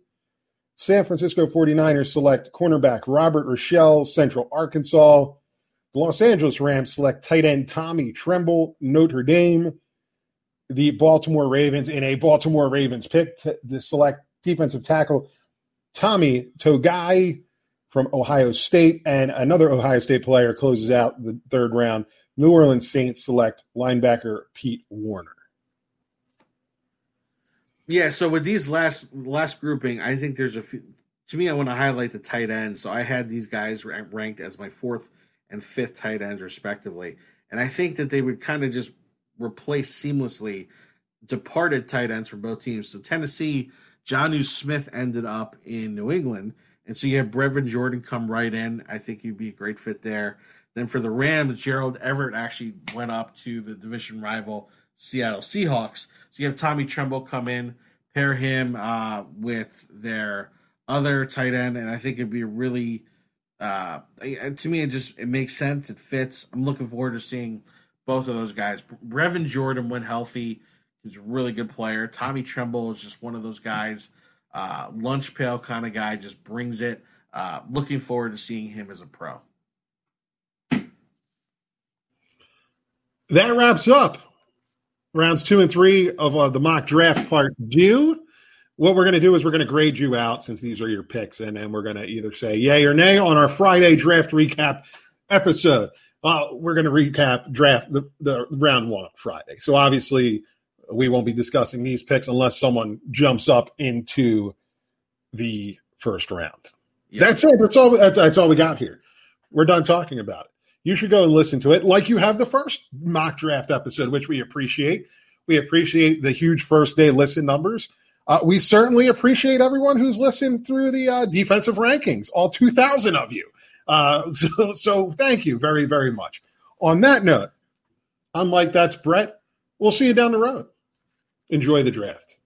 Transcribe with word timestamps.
San 0.82 1.04
Francisco 1.04 1.46
49ers 1.46 2.12
select 2.12 2.50
cornerback 2.52 3.02
Robert 3.06 3.46
Rochell, 3.46 4.04
Central 4.04 4.48
Arkansas. 4.50 5.26
The 5.94 6.00
Los 6.00 6.20
Angeles 6.20 6.60
Rams 6.60 6.92
select 6.92 7.24
tight 7.24 7.44
end 7.44 7.68
Tommy 7.68 8.10
Tremble, 8.10 8.76
Notre 8.80 9.22
Dame. 9.22 9.78
The 10.70 10.90
Baltimore 10.90 11.48
Ravens, 11.48 11.88
in 11.88 12.02
a 12.02 12.16
Baltimore 12.16 12.68
Ravens 12.68 13.06
pick 13.06 13.38
to, 13.42 13.56
to 13.70 13.80
select 13.80 14.22
defensive 14.42 14.82
tackle 14.82 15.30
Tommy 15.94 16.48
Togiai, 16.58 17.42
from 17.90 18.08
Ohio 18.12 18.50
State, 18.50 19.02
and 19.06 19.30
another 19.30 19.70
Ohio 19.70 20.00
State 20.00 20.24
player 20.24 20.52
closes 20.52 20.90
out 20.90 21.22
the 21.22 21.38
third 21.50 21.72
round. 21.74 22.06
New 22.36 22.50
Orleans 22.50 22.90
Saints 22.90 23.24
select 23.24 23.62
linebacker 23.76 24.44
Pete 24.54 24.84
Werner. 24.90 25.36
Yeah, 27.86 28.10
so 28.10 28.28
with 28.28 28.44
these 28.44 28.68
last 28.68 29.12
last 29.14 29.60
grouping, 29.60 30.00
I 30.00 30.16
think 30.16 30.36
there's 30.36 30.56
a 30.56 30.62
few. 30.62 30.82
To 31.28 31.36
me, 31.36 31.48
I 31.48 31.52
want 31.52 31.68
to 31.68 31.74
highlight 31.74 32.12
the 32.12 32.18
tight 32.18 32.50
ends. 32.50 32.80
So 32.82 32.90
I 32.90 33.02
had 33.02 33.28
these 33.28 33.46
guys 33.46 33.84
ranked 33.84 34.40
as 34.40 34.58
my 34.58 34.68
fourth 34.68 35.10
and 35.50 35.62
fifth 35.62 35.96
tight 35.96 36.22
ends, 36.22 36.42
respectively, 36.42 37.16
and 37.50 37.60
I 37.60 37.68
think 37.68 37.96
that 37.96 38.10
they 38.10 38.22
would 38.22 38.40
kind 38.40 38.64
of 38.64 38.72
just 38.72 38.92
replace 39.38 39.92
seamlessly 39.92 40.68
departed 41.24 41.88
tight 41.88 42.10
ends 42.10 42.28
for 42.28 42.36
both 42.36 42.62
teams. 42.62 42.88
So 42.88 42.98
Tennessee, 42.98 43.70
Jonnu 44.06 44.44
Smith 44.44 44.88
ended 44.92 45.24
up 45.24 45.56
in 45.64 45.94
New 45.94 46.10
England 46.10 46.54
and 46.86 46.96
so 46.96 47.06
you 47.06 47.18
have 47.18 47.28
Brevin 47.28 47.66
Jordan 47.66 48.00
come 48.00 48.30
right 48.30 48.52
in. 48.52 48.82
I 48.88 48.98
think 48.98 49.22
he'd 49.22 49.36
be 49.36 49.48
a 49.48 49.52
great 49.52 49.78
fit 49.78 50.02
there. 50.02 50.38
Then 50.74 50.86
for 50.86 51.00
the 51.00 51.10
Rams, 51.10 51.62
Gerald 51.62 51.96
Everett 51.98 52.34
actually 52.34 52.74
went 52.94 53.10
up 53.10 53.36
to 53.36 53.60
the 53.60 53.74
division 53.74 54.20
rival 54.20 54.70
Seattle 55.02 55.40
Seahawks. 55.40 56.06
So 56.30 56.42
you 56.42 56.46
have 56.46 56.56
Tommy 56.56 56.84
Tremble 56.84 57.22
come 57.22 57.48
in, 57.48 57.74
pair 58.14 58.34
him 58.34 58.76
uh, 58.78 59.24
with 59.36 59.88
their 59.90 60.52
other 60.86 61.26
tight 61.26 61.54
end, 61.54 61.76
and 61.76 61.90
I 61.90 61.96
think 61.96 62.18
it'd 62.18 62.30
be 62.30 62.44
really 62.44 63.02
uh, 63.58 64.00
to 64.56 64.68
me 64.68 64.80
it 64.80 64.88
just 64.88 65.18
it 65.18 65.26
makes 65.26 65.54
sense. 65.54 65.90
It 65.90 65.98
fits. 65.98 66.46
I'm 66.52 66.64
looking 66.64 66.86
forward 66.86 67.12
to 67.14 67.20
seeing 67.20 67.62
both 68.06 68.28
of 68.28 68.36
those 68.36 68.52
guys. 68.52 68.82
Brevin 69.06 69.46
Jordan, 69.46 69.88
when 69.88 70.02
healthy, 70.02 70.60
he's 71.02 71.16
a 71.16 71.20
really 71.20 71.52
good 71.52 71.68
player. 71.68 72.06
Tommy 72.06 72.42
Tremble 72.42 72.92
is 72.92 73.02
just 73.02 73.22
one 73.22 73.34
of 73.34 73.42
those 73.42 73.58
guys 73.58 74.10
uh, 74.54 74.90
lunch 74.94 75.34
pail 75.34 75.58
kind 75.58 75.84
of 75.84 75.92
guy, 75.92 76.16
just 76.16 76.44
brings 76.44 76.80
it. 76.80 77.04
Uh, 77.32 77.60
looking 77.70 77.98
forward 77.98 78.32
to 78.32 78.38
seeing 78.38 78.68
him 78.68 78.90
as 78.90 79.00
a 79.00 79.06
pro. 79.06 79.40
That 83.30 83.56
wraps 83.56 83.88
up 83.88 84.31
rounds 85.14 85.42
two 85.42 85.60
and 85.60 85.70
three 85.70 86.10
of 86.16 86.36
uh, 86.36 86.48
the 86.48 86.60
mock 86.60 86.86
draft 86.86 87.28
part 87.28 87.54
two. 87.70 88.20
What 88.76 88.94
we're 88.94 89.04
going 89.04 89.14
to 89.14 89.20
do 89.20 89.34
is 89.34 89.44
we're 89.44 89.50
going 89.50 89.60
to 89.60 89.66
grade 89.66 89.98
you 89.98 90.16
out 90.16 90.42
since 90.42 90.60
these 90.60 90.80
are 90.80 90.88
your 90.88 91.02
picks, 91.02 91.40
and 91.40 91.56
then 91.56 91.72
we're 91.72 91.82
going 91.82 91.96
to 91.96 92.04
either 92.04 92.32
say 92.32 92.56
yay 92.56 92.84
or 92.84 92.94
nay 92.94 93.18
on 93.18 93.36
our 93.36 93.48
Friday 93.48 93.96
draft 93.96 94.30
recap 94.30 94.84
episode. 95.30 95.90
Uh, 96.24 96.46
we're 96.52 96.74
going 96.74 96.86
to 96.86 96.90
recap 96.90 97.52
draft 97.52 97.92
the, 97.92 98.02
the 98.20 98.46
round 98.50 98.88
one 98.88 99.04
on 99.04 99.10
Friday. 99.16 99.58
So 99.58 99.74
obviously, 99.74 100.42
we 100.90 101.08
won't 101.08 101.26
be 101.26 101.32
discussing 101.32 101.82
these 101.82 102.02
picks 102.02 102.28
unless 102.28 102.58
someone 102.58 103.00
jumps 103.10 103.48
up 103.48 103.70
into 103.78 104.54
the 105.32 105.78
first 105.98 106.30
round. 106.30 106.68
Yep. 107.10 107.20
That's 107.20 107.44
it. 107.44 107.52
That's 107.60 107.76
all. 107.76 107.90
That's, 107.90 108.16
that's 108.16 108.38
all 108.38 108.48
we 108.48 108.56
got 108.56 108.78
here. 108.78 109.00
We're 109.50 109.66
done 109.66 109.84
talking 109.84 110.18
about 110.18 110.46
it. 110.46 110.50
You 110.84 110.96
should 110.96 111.10
go 111.10 111.24
and 111.24 111.32
listen 111.32 111.60
to 111.60 111.72
it 111.72 111.84
like 111.84 112.08
you 112.08 112.16
have 112.16 112.38
the 112.38 112.46
first 112.46 112.88
mock 113.00 113.38
draft 113.38 113.70
episode, 113.70 114.08
which 114.10 114.28
we 114.28 114.40
appreciate. 114.40 115.06
We 115.46 115.56
appreciate 115.56 116.22
the 116.22 116.32
huge 116.32 116.62
first 116.62 116.96
day 116.96 117.10
listen 117.10 117.44
numbers. 117.44 117.88
Uh, 118.26 118.40
we 118.44 118.58
certainly 118.58 119.08
appreciate 119.08 119.60
everyone 119.60 119.98
who's 119.98 120.18
listened 120.18 120.66
through 120.66 120.92
the 120.92 121.08
uh, 121.08 121.26
defensive 121.26 121.76
rankings, 121.76 122.28
all 122.32 122.50
2,000 122.50 123.16
of 123.16 123.32
you. 123.32 123.48
Uh, 123.88 124.32
so, 124.34 124.74
so 124.74 125.12
thank 125.12 125.44
you 125.44 125.58
very, 125.58 125.84
very 125.84 126.12
much. 126.12 126.42
On 126.80 127.00
that 127.00 127.24
note, 127.24 127.50
I'm 128.34 128.48
Mike, 128.48 128.72
that's 128.72 128.96
Brett. 128.96 129.40
We'll 129.78 129.90
see 129.90 130.06
you 130.06 130.14
down 130.14 130.32
the 130.32 130.38
road. 130.38 130.66
Enjoy 131.50 131.82
the 131.82 131.90
draft. 131.90 132.38